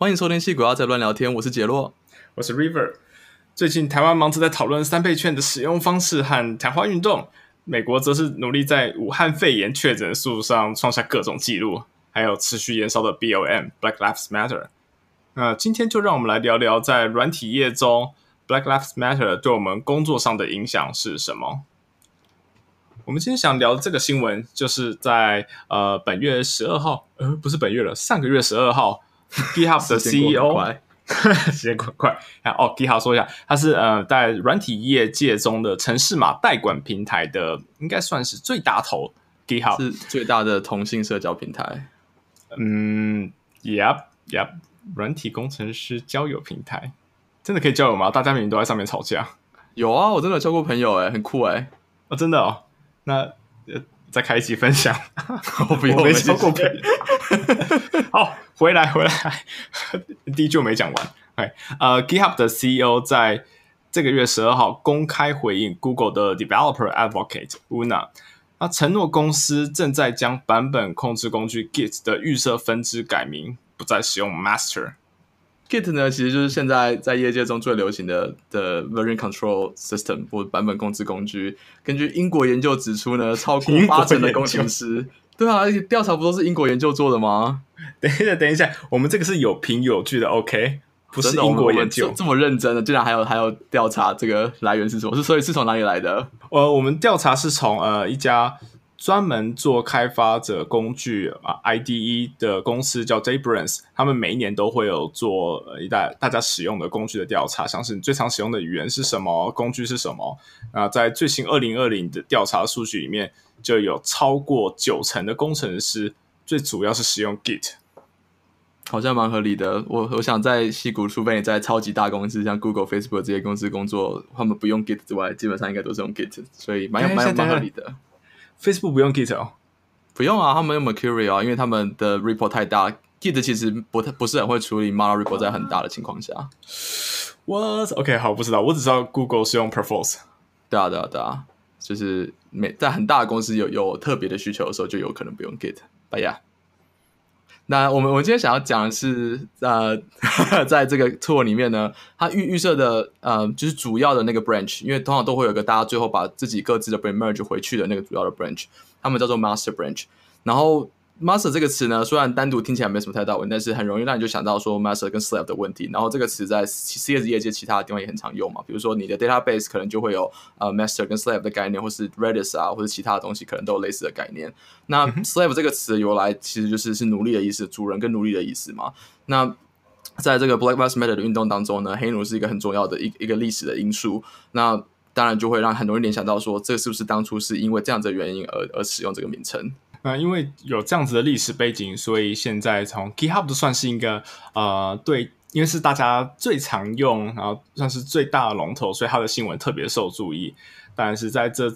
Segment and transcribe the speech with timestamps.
[0.00, 1.92] 欢迎收听《戏骨要在乱聊天》，我是杰洛，
[2.36, 2.94] 我是 River。
[3.54, 7.28] 最近台湾忙着在讨论三倍券的使用方式和谈话运动，
[7.64, 11.82] 美国则是努力在武汉肺炎确诊数上创下各种纪录，
[12.12, 14.68] 还有持续延烧的 BOM（Black Lives Matter。
[15.34, 18.14] 那今天就让我们来聊聊在软体业中
[18.48, 21.60] Black Lives Matter 对我们工作上的影响是什么。
[23.04, 29.02] 我们今天想聊的这个新闻，就是在呃本月十二号，呃不是本月了，上个月十二号。
[29.54, 30.76] GitHub 的 CEO，
[31.52, 32.18] 时间过快。
[32.58, 39.12] 哦，GitHub 说一下，它是呃在软体业界中的城市码代管平台的，应该算是最大头。
[39.46, 41.88] GitHub 是最大的同性社交平台。
[42.56, 43.32] 嗯
[43.64, 44.48] ，Yep，Yep，
[44.94, 46.92] 软体工程师交友平台，
[47.42, 48.10] 真的可以交友吗？
[48.10, 49.28] 大家明明都在上面吵架。
[49.74, 51.68] 有啊，我真的交过朋友，哎，很酷，哎，
[52.08, 52.64] 哦，真的哦。
[53.04, 53.32] 那
[54.10, 54.94] 再开一期分享，
[55.70, 56.70] 我不用没交过朋友。
[58.12, 58.36] 好。
[58.56, 59.10] 回来，回来，
[60.36, 61.10] 第一句没讲完。
[61.36, 63.42] 哎，呃，GitHub 的 CEO 在
[63.90, 68.08] 这个月十二号公开回应 Google 的 Developer Advocate Una，
[68.58, 74.92] 那承诺公司正在将版本控制工具 Git 的预设分支改名，不再使用 Master。
[75.70, 81.56] Git 呢，其实就是现在在业界中最流行的的 Version Control System 或版本控制工具。
[81.82, 85.06] 根据英国研究指出呢，超过八成的工程师。
[85.40, 87.62] 对啊，而且调查不都是英国研究做的吗？
[87.98, 90.80] 等一下，等一下，我们这个是有凭有据的，OK？
[91.14, 95.16] 不是英国研究这么认真的，竟然还有还有调查这个来源是什么？
[95.16, 96.28] 是所以是从哪里来的？
[96.50, 98.54] 呃，我们调查是从呃一家
[98.98, 110.36] 专门做开发者工具啊 IDE 的公司叫 JBrains，他们每一年都会有做一代大家使用的工具的调查，像是你最常使用的语言是什么，工具是什么？
[110.72, 113.32] 啊，在最新二零二零的调查数据里面。
[113.62, 117.74] 就有超过九成的工程师，最主要是使用 Git，
[118.90, 119.84] 好像蛮合理的。
[119.88, 127.94] 我我想在西谷，除非你在超级大公司，像 Google、Facebook 这些公司工作，他们不用 Git 之外，基本上应该都是用 Git，所以蛮蛮蛮合理的。
[128.60, 129.52] Facebook 不用 Git 哦，
[130.14, 132.90] 不用啊，他们用 Mercury 啊，因为他们的 report 太大
[133.20, 136.50] ，Git 其实不太不是很会处理 model report，在很大的情况下。
[137.46, 140.18] 我 OK 好，不知道，我只知道 Google 是用 Perforce。
[140.68, 141.46] 对啊，对啊，对啊。
[141.80, 145.78] 就是每在很大的公司有有特别的需求的时候，就有可能不用 Git。
[146.10, 146.40] 哎呀，
[147.66, 149.96] 那我们我们今天想要讲的是，呃，
[150.68, 158.66] 在这个 Tour 里面呢，它预预设的呃，就是主要的那个 branch，因为通常都会有个大家最后把自己各自的 branch merge 回去的那个主要的 branch，
[159.02, 160.04] 他们叫做 master branch，
[160.44, 160.90] 然后。
[161.20, 165.88] Master 这个词呢，虽然单独听起来没什么太大问题，但是很容易让你就想到说 master 跟 slave 的问题。
[165.92, 174.52] 然后这个词在 CS 业界其他的地方也很常用嘛，比如说你的 database 可能就会有呃 master 跟 slave 的概念，或是 Redis 啊，或者其他的东西可能都有类似的概念。
[174.86, 178.92] 那 slave 这个词由来其实就是是奴隶的意思，主人跟奴隶的意思嘛。
[179.26, 179.54] 那
[180.16, 184.22] 在这个 Black Lives Matter 的运动当中呢，黑奴是一个很重要的一一个历史的因素。
[184.52, 184.82] 那
[185.12, 189.72] 当然就会让很多人联想到说，这是不是当初是因为这样子的原因而而使用这个名称？
[190.02, 194.22] 那因为有这样子的历史背景，所以现在从 GitHub 都算是一个
[194.54, 200.54] 呃，对，因为是大家最常用，然后算是最大的龙头，所以它的新闻特别受注意。
[200.94, 201.70] 但是在这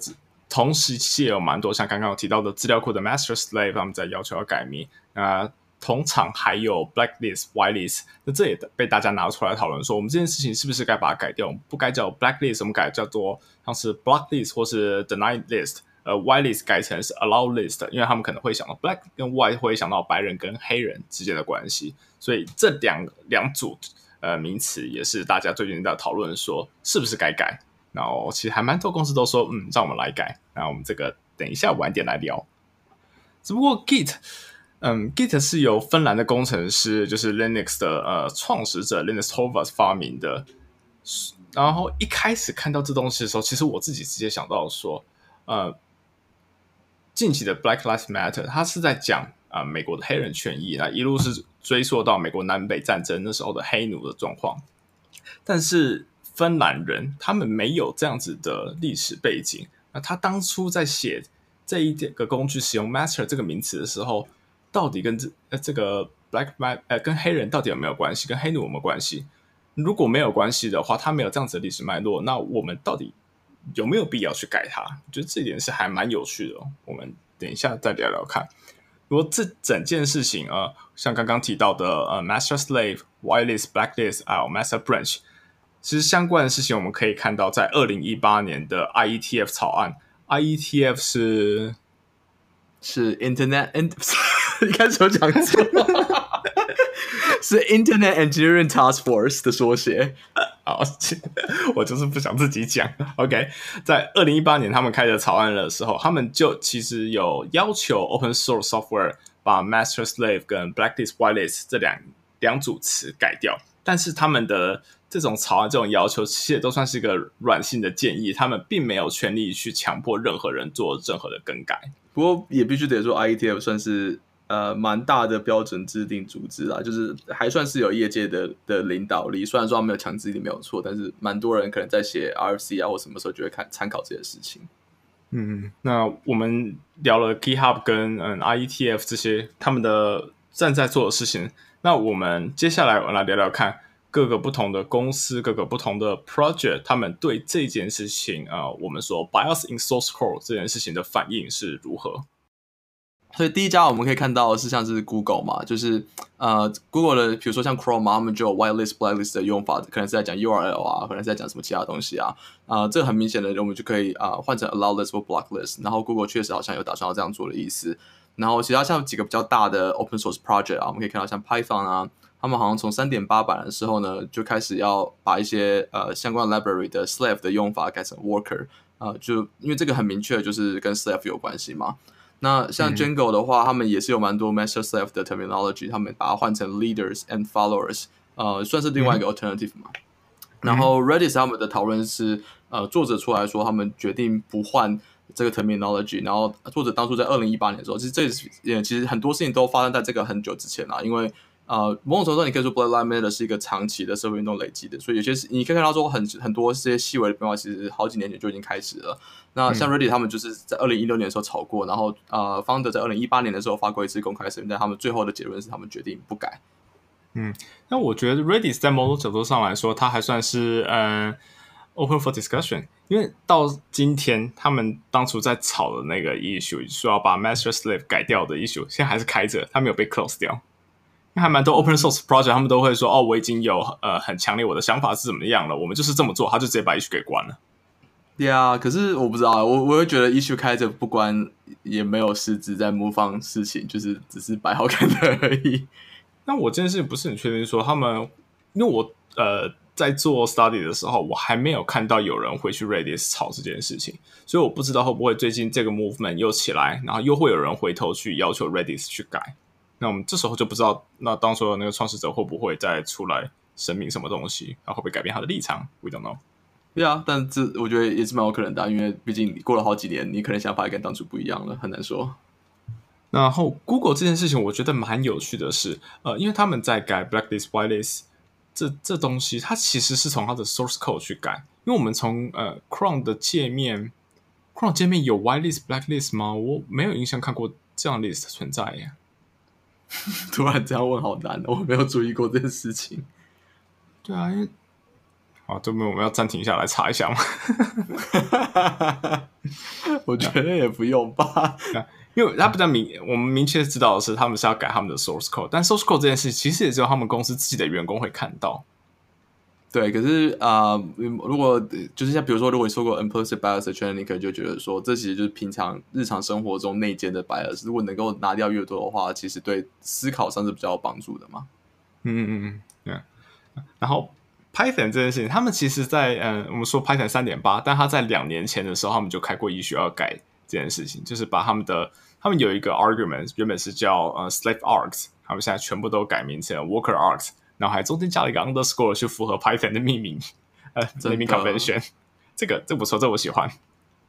[0.49, 4.87] 同时期也有蛮多像刚刚我提到的资料库的 Master Slave，他们在要求要改名。
[5.13, 11.53] 那同场还有 Blacklist、Whitelist，那这也被大家拿出来讨论，说我们这件事情是不是该把它改掉？
[11.69, 15.79] 不该叫 Blacklist，我们改叫做像是 Blocklist 或是 Denied List。
[16.05, 23.75] 呃，white list 改成是 allow list，因为他们可能会想到 black 跟 white 会想到白人跟黑人之间的关系，所以这两两组
[24.19, 27.59] 呃名词也是大家最近在讨论说是不是该改。
[27.91, 30.37] 然后其实还蛮多公司都说，嗯，让我们来改。
[30.53, 32.45] 那我们这个等一下晚点来聊。
[33.41, 34.15] 只不过 Git，
[34.81, 40.45] 嗯，Git 是由芬兰的工程师，就是 Linux 的呃创始者 Linus Torvalds 发明的。
[41.53, 45.03] 然后一开始看到这东西的时候，其实我自己直接想到说，
[45.45, 45.75] 呃。
[47.15, 54.61] 近期的 Black Lives Matter，它是在讲啊美国的黑人权益，那一路是追溯到美国南北战争那时候的黑奴的状况。
[55.43, 61.23] 但是芬兰人他们没有这样子的历史背景，那他当初在写
[61.65, 64.27] 这一个工具使用 Master 这个名词的时候，
[64.71, 68.27] 到底跟这呃这个 Black ma 呃跟黑人到底有没有关系？
[68.27, 69.25] 跟黑奴有没有关系？
[69.73, 73.13] 如果没有关系的话，他没有这样子的历史脉络，那我们到底？
[73.73, 74.81] 有没有必要去改它？
[74.83, 76.55] 我觉得这点是还蛮有趣的。
[76.85, 78.47] 我们等一下再聊聊看。
[79.07, 85.17] 如果这整件事情啊，像刚刚提到的呃，master slave、whitelist、blacklist 还有 master branch，
[85.81, 89.95] 其实相关的事情我们可以看到，在二零一八年的 IETF 草案
[90.27, 91.75] ，IETF 是
[92.81, 93.69] 是 Internet，
[94.67, 95.63] 一开始我讲错，
[97.47, 100.15] 是 Internet Engineering Task Force 的缩写。
[100.65, 100.81] 好，
[101.75, 102.91] 我就是不想自己讲。
[103.17, 103.49] OK，
[103.83, 109.13] 在二零一八年他们开的草案的时候，他们就其实有要求 Open Source Software
[109.43, 112.01] 把 Master Slave 跟 Blacklist Whitelist 这两
[112.39, 121.79] 两组词改掉，但是他们的这种草案这种要求，其实也都算是一个软性的建议，他们并没有权利去强迫任何人做任何的更改。
[122.11, 124.19] 不过也必须得说，IETF 算是。
[124.47, 129.43] 呃，蛮大的标准制定组织啊，就是还算是有业界的的领导力。
[129.43, 134.61] 虽然说他没有强制力没有错，但是蛮多人可能在写 RFC 啊或什么时候就会看参考这些事情。
[135.31, 141.49] 嗯，那我们聊了 GitHub 跟嗯 IETF 这些他们的正在做的事情，
[141.81, 143.79] 那我们接下来我来聊聊看
[144.11, 152.23] 各个不同的公司、各个不同的 project，他们对这件事情啊，我们说 bias in source code 这件事情的反应是如何。
[153.35, 156.05] 所以第一家我们可以看到是像是 Google 嘛，就是
[156.37, 162.33] 呃 Google 的，比如说像 Chrome 他们就有 Whitelist、Blacklist 的用法，可能是在讲 URL 啊，可能是在讲什么其他东西啊。
[162.65, 165.83] 啊，这个很明显的，我们就可以啊换成 Allow List 或 Blacklist。
[165.83, 167.97] 然后 Google 确实好像有打算要这样做的意思。
[168.37, 172.09] 然后其他像几个比较大的 Open Source Project 啊，我们可以看到像 Python 啊，
[172.41, 178.67] 他们好像从三点八版的时候呢，就开始要把一些呃相关 Library 的 Slave 的用法改成 Worker
[178.97, 181.95] 啊，就因为这个很明确就是跟 Slave 有关系嘛。
[182.39, 188.05] 那像 Django 的话，他们也是有蛮多 master slave 的 terminology，他们把它换成 leaders and followers，
[188.35, 189.89] 呃，算是另外一个 alternative 嘛。
[190.61, 194.99] 然后 Redis 他们的讨论是，呃，作者出来说他们决定不换
[195.33, 198.23] 这个 terminology，然后作者当初在二零一八年的时候，其实这
[198.63, 201.31] 也其实很多事情都发生在这个很久之前啦，因为。
[201.67, 209.17] 呃，某种程度上，你可以说 Black Lives Matter 是一个长期的社会运动累积的，所以有些你可以看到说很很多这些细微的变化，其实好几年前就已经开始了。
[209.57, 216.59] 那像 Reddit 他们就是在二零一六年的时候炒过，然后呃，Founder 在二零一八年的时候发过一次公开声明，但他们最后的结论是他们决定不改。
[217.33, 217.55] 嗯，
[217.87, 221.33] 那我觉得 Reddit 在某种角度上来说，它还算是嗯
[221.93, 230.59] open for discussion，因为到今天他们当初在炒的那个 issue 说要把 Master Slave 改掉的 issue，现在还是开着，它没有被 close 掉。
[231.37, 237.57] 还蛮多 open source project，他们都会说：“哦，我已经有呃很强烈我的想法是怎么样了，我们就是这么做。”他就直接把 issue 给关了。
[238.37, 241.49] 对啊，可是我不知道，我我会觉得 issue 开着不关
[241.83, 245.87] 也没有实质在模仿事情，就是只是摆好看的而已。
[246.43, 248.29] 那我这件事情不是很确定，说他们
[248.73, 259.55] 因为我呃在做 study 的时候，我还没有看到有人会去 Redis 炒这件事情，所以我不知道会不会最近这个 movement 又起来，然后又会有人回头去要求 Redis 去改。
[259.99, 266.37] 那我们这时候就不知道，那当初的那个创始者会不会再出来声明什么东西，然后会不会改变他的立场？We don't know。
[266.95, 272.35] 对啊，但这我觉得也是蛮有可能的，因为毕竟过了好几年，你可能想法也跟当初不一样了，很难说。
[273.31, 278.21] 然后 Google 这件事情，我觉得蛮有趣的是，呃，因为他们在改 Blacklist、Whitelist
[278.73, 281.65] 这这东西，它其实是从它的 source code 去改。
[281.83, 284.13] 因为我们从呃 Chrome 的界面
[284.73, 286.53] ，Chrome 界面有 Whitelist、Blacklist 吗？
[286.53, 289.11] 我没有印象看过这样 list 存在呀。
[290.53, 293.25] 突然这样问好难，我没有注意过这件事情。
[294.23, 294.69] 对啊，因为
[295.67, 297.37] 好，这边我们要暂停下来查一下吗？
[300.25, 301.75] 我觉得也不用吧，
[302.35, 308.83] 因为他比较明，我们明确知道的是，他们是要改他们的 source code，但 source code 这件事其实也只有他们公司自己的员工会看到。
[309.91, 311.79] 对，可是啊，如果
[312.13, 317.85] 就是像比如说，如果你说过 implicit bias 的圈，你可能就觉得说，这其实就是平常日常生活中内建的 bias。
[317.85, 321.65] 如果能够拿掉越多的话，其实对思考上是比较有帮助的嘛。
[322.23, 323.83] 嗯嗯嗯，对。
[323.97, 324.29] 然后
[324.75, 337.51] Python 这件事情，他们其实，在嗯，我们说 Python 三点八，但他在两年前的时候，他们就开过一学要改这件事情，就是把他们的他们有一个 argument 原本是叫呃 slave args，他们现在全部都改名成 worker args。
[337.77, 340.39] 然后还中间加了一个 underscore 去符合 Python 的命名，
[340.93, 342.01] 呃，naming convention，
[342.55, 343.69] 这个这不错，这我喜欢。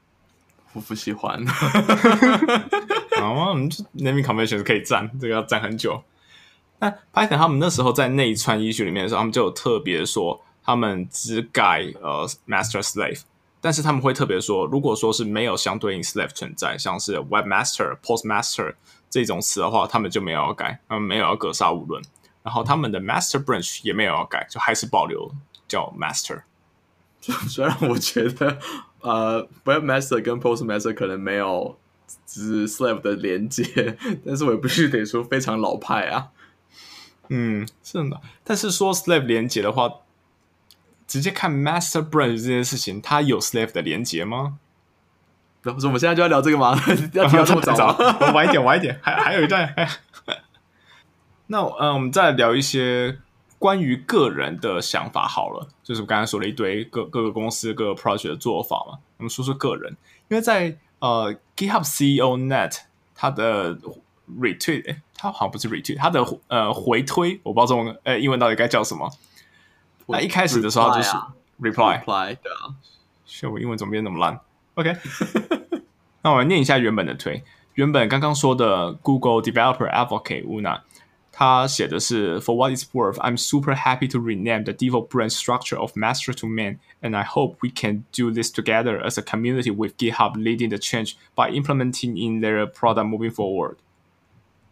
[0.74, 1.46] 我不喜欢。
[1.46, 6.02] 好啊，我们 naming convention 可以站，这个要站很久。
[6.78, 13.22] 那 Python 他们那时候在内串 issue 里面的时候，他们就有特别说，他们只改呃 master slave，
[13.60, 18.74] 但是他们会特别说，如果说是没有相对应 slave 存在，像是 webmaster、postmaster
[19.08, 22.02] 这种词的话，他们就没有要改，他们没有要格杀勿论。
[22.42, 25.32] 然后他们的 master branch 也没有要改，就还是保留
[25.66, 26.42] 叫 master。
[27.48, 28.58] 虽然我觉得，
[29.00, 31.76] 呃，webmaster 跟 postmaster 可能没有
[32.24, 36.28] 只 slave 的连接，但是我也不是得说非常老派啊。
[37.28, 38.20] 嗯，是的。
[38.44, 39.90] 但是说 slave 连接的话，
[41.06, 44.58] 直接看 master branch 这件事情，它有 slave 的连接吗？
[45.62, 46.78] 不是，我们现在就要聊这个吗？
[47.12, 47.96] 要聊这么早？
[48.32, 49.74] 晚一点，晚一点，还还有一段。
[51.48, 53.18] 那嗯，我们再聊一些
[53.58, 59.96] 关于个人的想法好了，就是我刚才说了一堆各各个公司各个 project 的做法嘛，我们说说个人，
[60.28, 62.78] 因为在呃 GitHub CEO Net
[63.14, 63.76] 他的
[64.39, 69.09] retweet，哎，他好像不是 retweet，他的呃回推，我不知道中文呃英文到底该叫什么。
[70.07, 71.09] 那一开始的时候就是
[71.61, 72.75] reply， reply 对啊，
[73.25, 74.39] 是我英文怎么变那么烂？
[74.73, 74.95] OK，
[76.21, 77.43] 那我来念一下原本的推。
[77.75, 80.81] 原本刚刚说的 Google Developer Advocate Una，
[81.31, 86.33] 他写的是 For what it's worth, I'm super happy to rename the default branch structure of master
[86.33, 90.35] to man, and I hope we can do this together as a community with GitHub
[90.35, 93.77] leading the change by implementing in their product moving forward.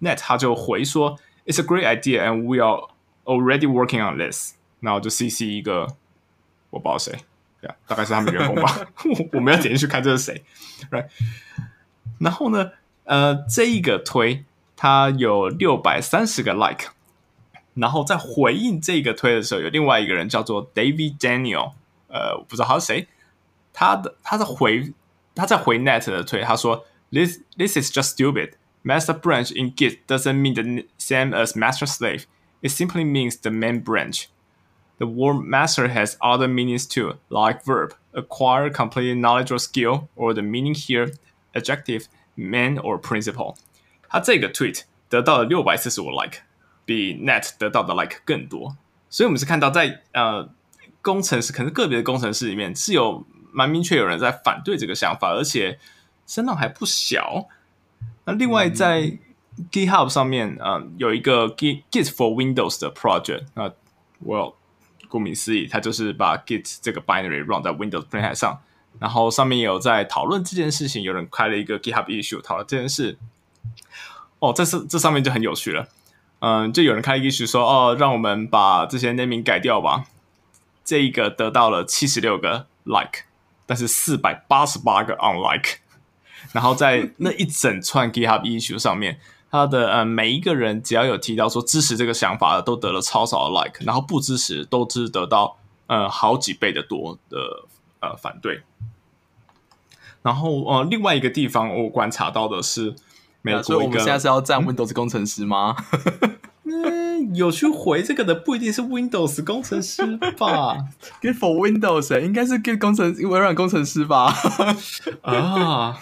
[0.04, 2.88] Net 他就回说，It's a great idea, and we are
[3.26, 4.54] already working on this.
[4.80, 5.88] 那我就 CC 一个，
[6.70, 7.20] 我不知道谁，
[7.60, 8.88] 对啊，大概是他们员工吧，
[9.34, 10.44] 我没有点进去看这是谁，
[10.92, 11.08] right？
[12.20, 12.72] 然后呢，
[13.04, 14.46] 呃，这一个推
[14.78, 16.92] 它有六百三十个 like，
[17.74, 21.74] 然后在回应这个推的时候，有另外一个人叫做 David Daniel，
[22.08, 23.08] 呃，我不知道他是谁，
[23.74, 24.94] 他的他在回
[25.36, 28.54] 他在回 Net 的推，他说 This this is just stupid.
[28.84, 32.26] Master branch in Git doesn't mean the same as master slave.
[32.62, 34.30] It simply means the main branch.
[35.00, 40.34] The word master has other meanings too, like verb, acquire, complete knowledge or skill, or
[40.34, 41.14] the meaning here,
[41.54, 43.56] adjective, man or principle.
[44.10, 46.40] 他这个 tweet 得到了六百四十五 like，
[46.86, 48.78] 比 net 得到的 like 更多。
[49.10, 50.50] 所以我们是看到在呃
[51.02, 55.80] 工程师，可能个别的工程师里面是有蛮明确有人在反对这个想法，而且
[56.26, 57.48] 声浪还不小。
[58.25, 59.19] 那另外在
[59.71, 63.71] GitHub 上面，嗯、呃，有一个 Git Git for Windows 的 project，那
[64.21, 64.57] 我
[65.09, 68.61] 顾名思义，它就是把 Git 这个 binary run 在 Windows printhead 上，
[68.99, 73.19] 然后上面也有在讨论这件事情，有人开了一个 GitHub issue 讨论这件事。
[74.41, 75.89] 哦，这是这上面就很有趣了，
[76.41, 80.07] 嗯，就有人开 issue 说，哦，让我们把这些 naming 改掉吧。
[80.85, 83.25] 这一个得到了七十六个 like，
[83.65, 85.77] 但是四百八十八个 unlike。
[86.53, 89.19] 然后在那一整串 GitHub issue 上面，
[89.51, 97.39] 他的呃每一个人只要有提到说支持这个想法的，都得了超少的 like，然后不支持都只得到呃好几倍的多的
[98.01, 98.63] 呃反对。
[100.23, 102.95] 然后呃另外一个地方我观察到的是
[103.63, 105.77] 所以我们现在是要站 Windows 工程师吗？
[106.65, 110.77] 嗯有去回这个的不一定是 Windows 工程师吧？
[111.21, 114.35] Git for Windows 欸应该是 Git 工程微软工程师吧？
[115.23, 115.99] 啊，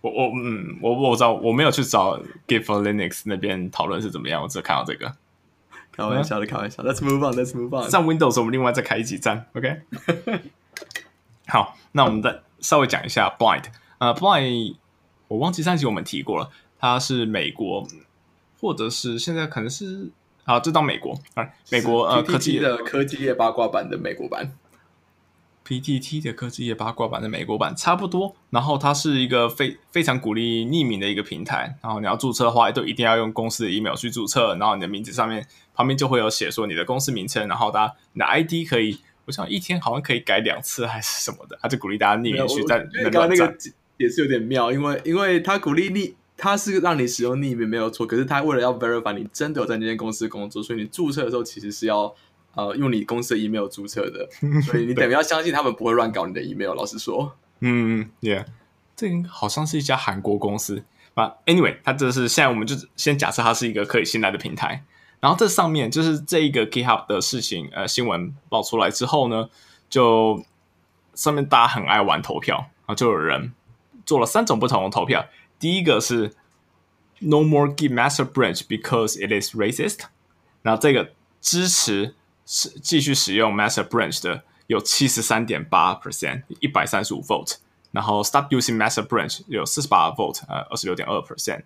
[0.00, 5.12] 我我嗯，我我知道，我没有去找 Git for Linux 那边讨论是怎么样，我只看到这个。
[5.92, 6.84] 开玩笑的，开玩笑。
[6.84, 7.90] Let's move on，Let's move on。
[7.90, 9.80] 上 Windows 我们另外再开一集站，OK？
[11.48, 13.64] 好，那我们再稍微讲一下 Blind。
[13.98, 14.76] 呃，Blind
[15.26, 17.84] 我忘记上集我们提过了，它是美国，
[18.60, 20.10] 或者是现在可能是
[20.44, 24.52] 啊，这当美国啊，美国呃科技的科技业八卦版的美国版。
[25.68, 43.54] PTT 的科技业八卦版的美国版差不多，然后它是一个非非常鼓励匿名的一个平台，然后你要注册的话，都一定要用公司的 email 去注册，然后你的名字上面旁边就会有写说你的公司名称，然后它你的 ID 可以，我想一天好像可以改两次还是什么的，他就鼓励大家匿名去在那刚刚那个
[43.98, 52.14] 也是有点妙，因为因为他鼓励匿，他是让你使用匿名没有错，可是他为了要 verify 你真的有在那间公司工作，所以你注册的时候其实是要
[52.54, 54.28] 呃用你公司的 email 注册的，
[54.62, 56.74] 所以你等于要相信他们不会乱搞你的 email。
[56.74, 58.46] 老实说，嗯，Yeah，
[58.96, 61.34] 这个好像是一家韩国公司啊。
[61.46, 64.84] Anyway，它这是现在我们就先假设它是一个可以信赖的平台。
[65.20, 69.48] 然后这上面就是这一个 GitHub 的事情，呃，新闻爆出来之后呢，
[69.90, 70.44] 就
[71.14, 73.52] 上面大家很爱玩投票，然后就有人
[74.06, 75.26] 做了三种不同的投票。
[75.58, 76.36] 第一个是
[77.18, 80.02] No more Git master branch because it is racist。
[80.62, 82.14] 然后这个支持
[82.48, 87.56] 是继续使用 master branch 的有七十三点八 percent，一百三十五 vote。
[87.90, 91.64] 然后 stop using master branch 有四十八 vote，呃，二十六点二 percent。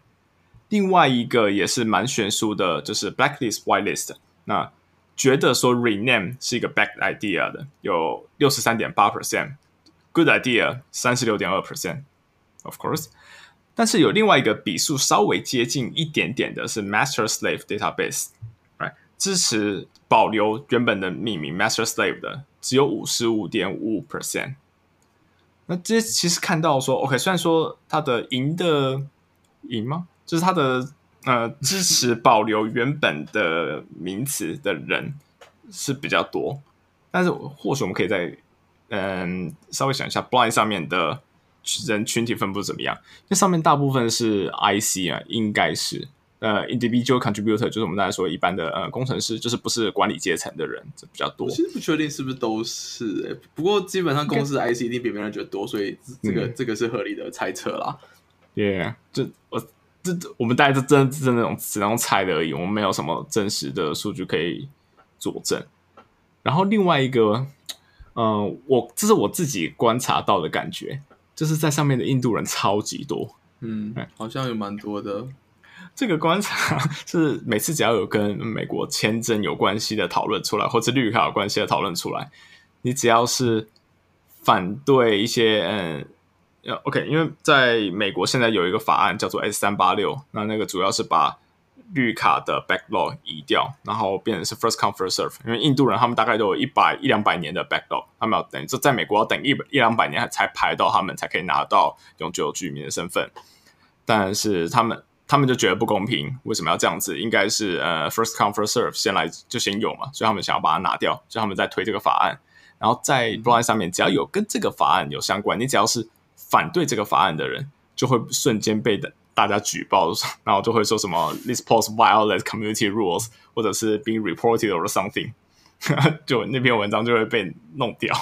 [0.69, 4.17] 另外一个也是蛮悬殊的，就是 blacklist whitelist。
[4.47, 4.73] 那
[5.15, 13.07] 觉得说 rename 是一个 bad idea 的，有六十三点八 percent，good idea 三十六点二 percent，of course。
[13.75, 24.57] 但是有另外一个比数稍微接近一点点的是 master slave database，right 支持保留原本的命名 master slave 的只有五十五点五 percent。
[25.65, 29.01] 那这其实看到说，OK，虽然说它的赢的
[29.63, 30.07] 赢吗？
[30.27, 30.87] 就是它的
[31.25, 35.15] 呃支持保留原本的名词的人
[35.71, 36.61] 是比较多，
[37.11, 38.37] 但是或许我们可以在
[38.91, 41.23] 嗯稍微想一下 Blind 上面的
[41.87, 42.99] 人群体分布怎么样？
[43.29, 46.07] 那上面大部分是 IC 啊，应该是
[46.43, 51.51] 呃 individual contributor，就是我们大家说一般的呃工程师，就是不是管理阶层的人这比较多我。
[51.53, 57.97] 其实不确定是不是都是、欸，不过基本上公司的 IC 一定比别人觉得多，所以这个、嗯这个是合理的猜测啦。
[58.57, 59.61] Yeah，这我
[60.03, 64.69] 这这我们大概是真真的那种只能猜的而已，我们没有什么真实的数据可以
[65.21, 65.63] 佐证。
[66.43, 67.47] 然后另外一个，
[68.15, 71.01] 呃，我这是我自己观察到的感觉，
[71.37, 73.37] 就是在上面的印度人超级多。
[73.61, 75.25] 嗯，好像有蛮多的。
[75.95, 82.31] 这个观察 是每次只要有跟美国签证有关系的讨论出来，或者绿卡有关系的讨论出来，
[82.83, 83.69] 你只要是
[84.43, 86.07] 反对一些嗯。
[86.65, 91.37] 呃，OK，因为在美国现在有一个法案叫做 S 三八六，那那个主要是把
[91.93, 95.35] 绿卡的 backlog 移掉，然后变成是 first come first serve。
[95.45, 103.29] 因为印度人他们大概都有一百一两百年的 backlog，他们要等这在美国要等一一两百年才排到他们才可以拿到永久居民的身份，
[104.05, 105.03] 但是他们
[105.33, 107.19] 他们就觉得不公平，为什么要这样子？
[107.19, 112.39] 应该是呃 first come first serve 先来就先有嘛，所以他们想要把它拿掉，所以他们在推这个法案。
[112.79, 120.13] 然后在 Blind 上面，只要有跟这个法案有相关，你只要是反对这个法案的人，就会瞬间被的大家举报，
[120.45, 125.33] 然后就会说什么 this post violates community rules，或者是 being reported or something，
[126.27, 128.15] 就那篇文章就会被弄掉。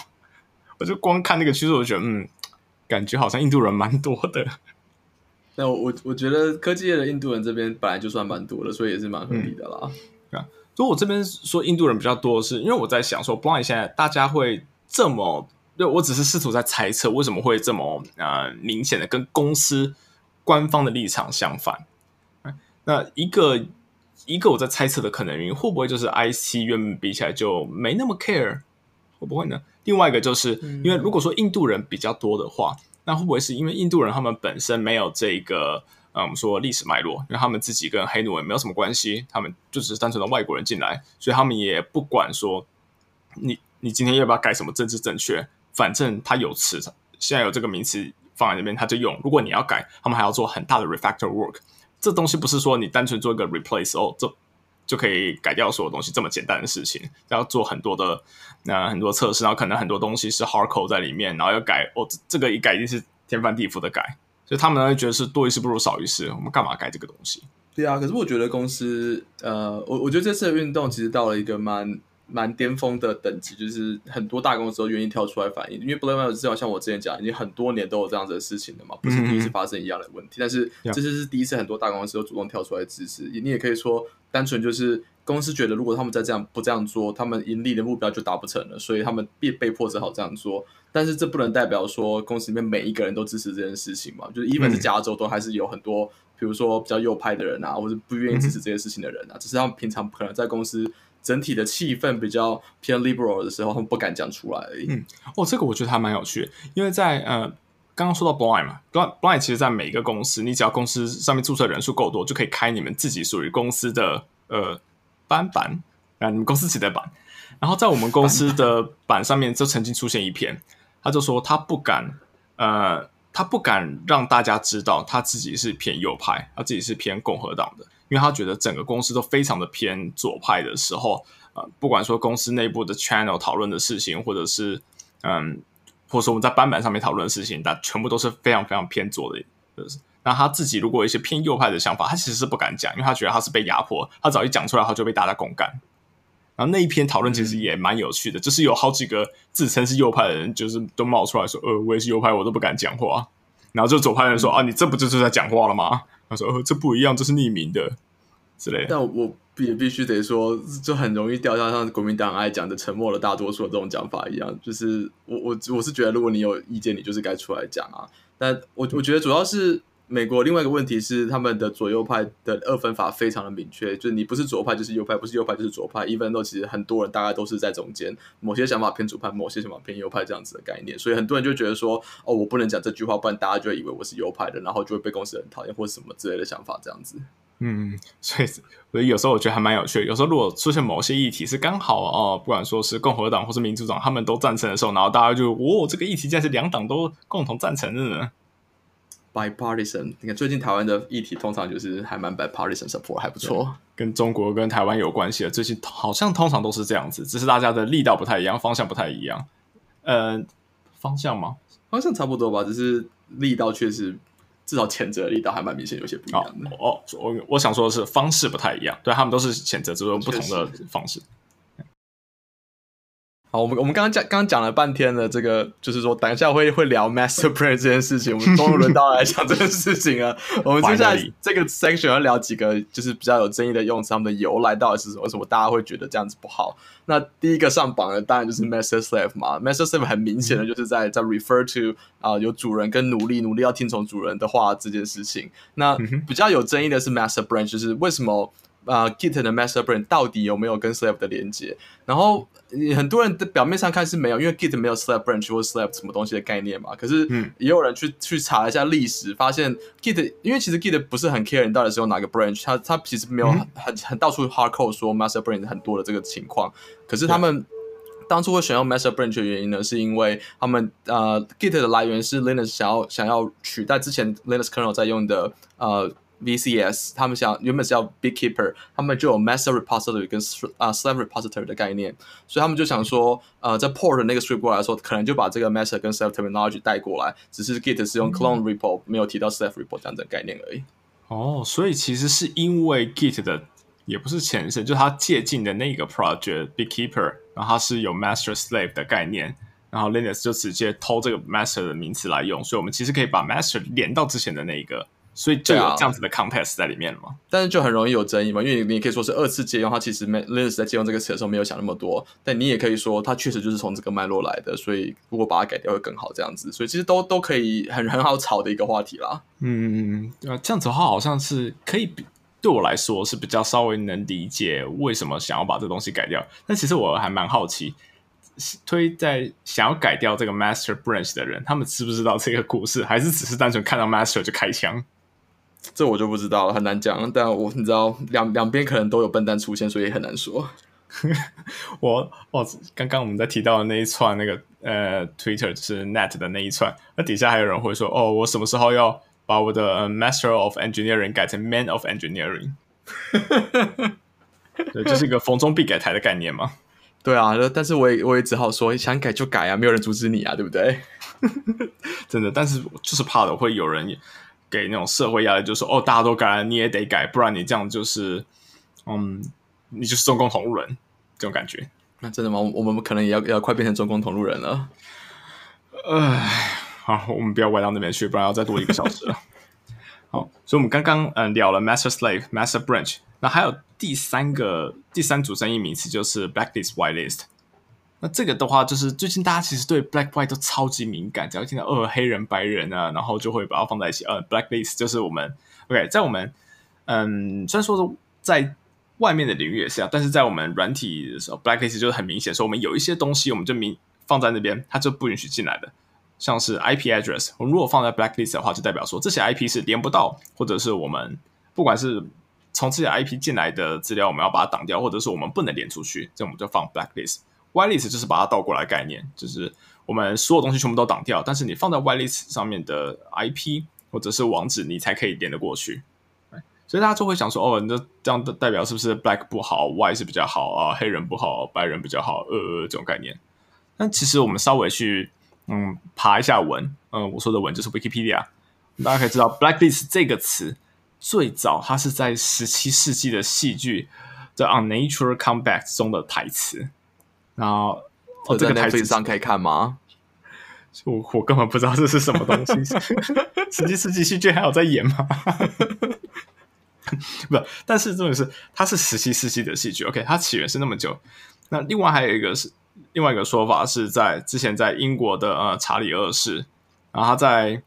[0.79, 2.29] 我就光看那个趋势，我就觉得嗯，
[2.87, 4.47] 感觉好像印度人蛮多的。
[5.55, 9.79] 但我我我觉得科技业的印度人这边本来就算蛮多的，所以也是蛮合理的啦。
[10.33, 19.95] 啊所以我这边说印度人比较多的是，因为我在想说，Blind 现在大家会这么，对我只是试图在猜测为什么会这么呃明显的跟公司
[20.43, 21.85] 官方的立场相反。
[22.85, 23.67] 那一个
[24.25, 28.61] 一个我在猜测的可能原因，会不会就是 IC 原本比起来就没那么 care，
[29.19, 29.61] 会不会呢？
[29.85, 32.75] 另外一个就是因为如果说印度人比较多的话，
[33.11, 35.83] 那会不会是因为印度人他们本身没有这个？
[36.13, 42.67] 呃，我们说历史脉络，因为他们自己跟黑奴也没有什么关系，他们就只是单纯的外国人进来，所以他们也不管说
[43.37, 46.81] 你你今天要不要改什么政治正确，反正他有词，
[47.21, 49.21] 现在有这个名词放在那边他就用。
[49.23, 51.59] 如果你要改，他们还要做很大的 refactor work，
[52.01, 54.35] 这东西不是说你单纯做一个 replace 哦，这
[54.91, 58.21] 就可以改掉所有东西这么简单的事情，要做很多的
[58.65, 64.03] 那、呃、很多测试，然后可能很多东西是 hard code 在里面，然后要改哦，这个一改一定是天翻地覆的改。
[64.45, 67.45] 所以他们会觉得是多一事不如少一事，我们干嘛改这个东西？
[67.73, 72.01] 对啊，可是我觉得公司，呃，我我觉得这次的运动其实到了一个蛮
[72.33, 90.65] 蛮巅峰的等级，就是很多大公司都愿意跳出来反应，因为 b l a m e 至少像我之前讲，已经很多年都有这样子的事情了嘛，不是第一次发生一样的问题，但是这次是第一次很多大公司都主动跳出来支持，你也可以说单纯就是公司觉得如果他们再这样不这样做，他们盈利的目标就达不成了，所以他们被被迫只好这样做。
[90.93, 94.29] 但是这不能代表说公司里面每一个人都支持这件事情嘛？
[94.35, 96.05] 就是，even 是加州都还是有很多，
[96.37, 100.85] 比如说比较右派的人啊，或者不愿意支持这些事情的人啊，只是他们平常可能在公司
[101.23, 104.61] 整体的气氛比较偏 liberal 的时候，他们不敢讲出来。
[104.89, 105.05] 嗯，
[105.37, 107.49] 哦，这个我觉得还蛮有趣的，因为在呃
[107.95, 114.81] 刚刚说到 Blind 嘛，blind 其实在每一个公司，你只要公司上面注册人数够多，就可以开你们自己属于公司的呃
[115.29, 115.83] 班版
[116.19, 117.11] 啊，你们公司自己的版。
[117.59, 120.61] 然后在我们公司的版上面就曾经出现一篇。
[121.03, 122.13] 他就说他不敢，
[122.57, 134.83] 呃，他不敢让大家知道他自己是偏右派，他自己是偏共和党的，因为他觉得整个公司都非常的偏左派的时候，呃，不管说公司内部的 channel 讨论的事情，或者是
[135.23, 135.63] 嗯，
[136.09, 139.45] 或者说我们在班板上面讨论的事情，但全部都是非常非常偏左的。
[140.23, 145.81] 那他自己如果有一些偏右派的想法，他其实是不敢讲，因为他觉得他是被压迫，他早一讲出来，他就被大家公干。
[146.61, 153.27] 然后那一篇讨论其实也蛮有趣的，就是有好几个自称是右派的人，就是都冒出来说：“呃，我也是右派，我都不敢讲话。”
[153.73, 157.91] 然后就左派人说：“啊，你这不就是在讲话了吗？”他说：“呃，这不一样，这是匿名的
[158.59, 164.55] 之类的。”但我也必须得说，就很容易掉下像国民党爱讲的“沉默了大多数”的这种讲法一样。
[164.61, 168.05] 就是我我我是觉得，如果你有意见，你就是该出来讲啊。
[168.37, 169.81] 但我我觉得主要是。
[170.13, 176.05] 美国另外一个问题是，他们的左右派的二分法非常的明确，就是你不是左派就是右派，不是右派就是左派。
[176.07, 180.99] even though 其实很多人大概都是在中间，某些想法偏左派，某些想法偏右派这样子的概念。
[180.99, 187.17] 所以很多人就觉得说，哦，我不能讲这句话，不然大家就会以为我是右派的，然后就会被公司很讨厌或者什么之类的想法这样子。
[187.61, 190.07] 嗯，所以所以有时候我觉得还蛮有趣的。
[190.07, 198.31] 有时候如果出现某些议题是刚好哦，不管说是共和党或是民主党他们都赞成的时候，然后大家就哦，这个议题竟然是两党都共同赞成的呢。
[199.33, 203.75] bipartisan，你看最近台湾的议题通常就是还蛮 bipartisan support，还不错。
[203.95, 209.47] 跟中国跟台湾有关系的，最近好像通常都是这样子，只是大家的力道不太一样，方向不太一样。
[210.03, 210.43] 呃，
[210.99, 211.57] 方向吗？
[211.91, 214.17] 方向差不多吧，只是力道确实
[214.65, 216.71] 至少谴责力道还蛮明显，有些不一样的。
[216.79, 221.21] 哦，我我想说的是方式不太一样，对他们都是谴责，只是用不同的方式。
[223.53, 230.37] 好，我们我们刚刚讲，刚刚讲了半天的这个，就是说，等一下会会聊 master brain 这件事情，我们终于轮到来讲这件事情了。
[230.65, 235.25] 我们接下来这个 section 要聊几个，就是比较有争议的用词，他们的由来到底是什么？
[235.25, 236.77] 为什么大家会觉得这样子不好？
[237.07, 245.51] 那第一个上榜的当然就是 master slave 嘛，master slave 很明显的就是在在 refer to 啊，有主人跟奴隶，奴隶要听从主人的话这件事情。
[245.75, 245.97] 那
[246.29, 248.53] 比较有争议的是 master Branch，就是为什么？
[248.87, 251.77] 啊，Git 的 master brain 到底有没有跟 slave 的连接？
[252.07, 252.49] 然后
[252.97, 256.97] 很多人的表面上看是没有，因为 Git 没有 slave branch 或 slave 什么东西的概念嘛。
[256.97, 266.73] 可是也有人去去查一下历史，发现 Git 因为其实 Git 不是很 care 你到底是用哪个 branch，它它其实没有很很到处 hard code 说 master brain 很多的这个情况。
[267.07, 267.65] 可是他们
[268.29, 276.11] 当初会选用 master branch 的原因呢，是因为他们呃 Git 的来源是 Linux 想要想要取代之前 Linux kernel 在用的呃。
[276.45, 280.41] VCS，他们想原本是要 Big Keeper，他们就有 Master Repository 跟
[280.79, 282.15] 啊 Slave Repository 的概念，
[282.49, 289.99] 所以他们就想说，呃，在 Port 那个 Script 过来的时候，可能就把这个 Master 跟 Slave Terminology 带过来，只是 Git 是用 Clone Repo，没有提到 Slave Repo
[290.01, 290.83] 这样的概念而已。
[291.29, 293.63] 哦，所以其实是因为 Git 的
[294.07, 299.55] 也不是前身，就它借鉴的那个 Project Big Keeper，然后它是有 Master Slave 的概念，
[299.91, 305.07] 然后 Linux 就直接偷这个 Master 的名词来用，所以我们其实可以把 Master 连到之前的那一个。
[305.33, 307.35] 所以就有这样子的 context 在里面了嘛？
[307.49, 319.43] 但是就很容易有争议嘛，因为你你可以说是二次借用，它其实 Linux 在借用这个词的时候没有想那么多，但你也可以说它确实就是从这个脉络来的，所以如果把它改掉会更好这样子，所以其实都都可以很很好吵的一个话题啦。
[319.61, 322.27] 嗯，呃，这样子的话好像是可以比
[322.61, 327.95] 对我来说是比较稍微能理解为什么想要把这东西改掉，但其实我还蛮好奇，
[328.85, 335.03] 推在想要改掉这个 master branch 的人，他们知不知道这个故事，还是只是单纯看到 master 就开枪？
[335.95, 337.31] 这我就不知道了，很难讲。
[337.33, 340.69] 但我你知道，两两边可能都有笨蛋出现，所以很难说。
[341.99, 342.65] 我哦，
[342.95, 352.73] 刚刚我们在提到的那一串那个呃，Twitter 就是 Net 的那一串，那底下还有人会说：“哦，我什么时候要把我的 Master of Engineering 改成 Man of Engineering？”
[354.93, 356.71] 对，这是一个逢中必改台的概念嘛？
[357.25, 361.01] 对啊，但是我也我也只好说，想改就改啊，没有人阻止你啊，对不对？
[362.29, 364.17] 真的，但是就是怕的会有人。
[364.71, 368.45] 给那种社会压力，就说哦，大家都改了，你也得改，不然你这样就是，
[369.07, 369.43] 嗯，
[369.89, 370.97] 你就是中共同路人
[371.37, 371.91] 这种感觉。
[372.21, 372.61] 那真的吗？
[372.61, 374.89] 我们可能也要要快变成中共同路人了。
[376.09, 379.39] 唉，好，我们不要歪到那边去，不然要再多一个小时了。
[380.31, 387.41] 好，所以我们刚刚嗯聊了 master slave、master branch，那还有第三个第三组争议名词就是 blacklist、whitelist。
[388.21, 394.25] 那这个的话，就是最近大家其实对 black white 都超级敏感，只要听到呃黑人白人啊，然后就会把它放在一起。
[394.27, 395.55] 呃，blacklist 就是我们
[395.89, 396.53] OK，在我们
[397.07, 398.75] 嗯，虽然说在
[399.19, 405.91] 外面的领域也是啊，但是在我们软体的时候，blacklist 就是很明显，说我们有一些东西，我们就明放在那边，它就不允许进来的。
[406.39, 411.39] 像是 IP address，我们如果放在 blacklist 的话，就代表说这些 IP 是连不到，或者是我们
[411.75, 412.23] 不管是
[412.73, 417.41] 从这些 IP 进来的资料，我们要把它挡掉，或者是我们不能连出去，这我们就放 blacklist。
[417.73, 419.73] Whitelist 就是把它倒过来概念，就是
[420.07, 426.03] 我们所有东西全部都挡掉，但是你放在 Whitelist 上面的 IP 或者是网址，你才可以连得过去。
[426.87, 427.89] 所以大家就会想说，哦，你
[428.21, 430.93] 这样的代表是不是 Black 不好，White 是比较好啊？
[430.93, 433.39] 黑人不好，白人比较好，呃，这种概念。
[433.97, 435.31] 但其实我们稍微去
[435.69, 438.45] 嗯爬一下文，嗯，我说的文就是 Wikipedia，
[439.05, 440.77] 大家可以知道 Blacklist 这个词
[441.21, 444.09] 最早它是在十七世纪的戏剧
[444.57, 446.89] 《The Unnatural Comeback》中的台词。
[447.61, 448.03] 然后，
[448.49, 449.99] 哦，这个台子上可以看吗？
[451.05, 452.73] 我我根本不知道这是什么东西。
[453.71, 455.29] 十七世纪戏剧还有在演吗？
[457.51, 460.05] 不，但是重点是它是十七世纪的戏剧。
[460.05, 461.21] OK，它起源是那么久。
[461.69, 462.73] 那另外还有一个是
[463.13, 466.65] 另外一个说法是在之前在英国的呃查理二世，
[467.13, 467.83] 然后他在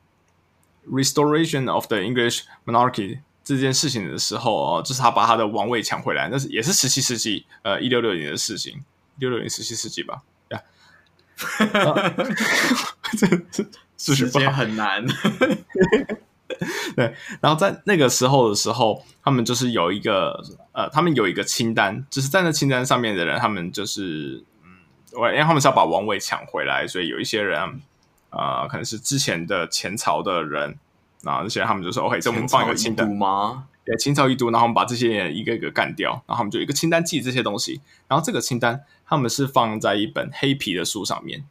[0.89, 8.83] Restoration of the English Monarchy 这件事情的时候哦，就是他把他的王位抢回来，那是也是十七世纪呃一六六年的事情。
[9.17, 10.61] 六六零十七世纪吧，呀，
[13.17, 13.27] 这
[13.97, 15.05] 这时间很难。
[16.95, 20.39] 对，然后在那个时候的时候，他们就是有一个
[20.71, 24.69] 呃，他们有一个清单，就是在那清单上面的人，他们就是嗯，
[25.13, 27.81] 我因为他们是要把王位抢回来，所以有一些人
[28.29, 30.77] 啊，可能是之前的前朝的人
[31.23, 33.09] 啊，那些他们就说 OK，这我们放一个清单。
[33.09, 33.67] 吗？
[33.83, 41.45] 对，清朝一都，然后我们把这些人一个一个干掉，然后他们就一个清单记这些东西，然后这个清单他们是放在一本黑皮的书上面，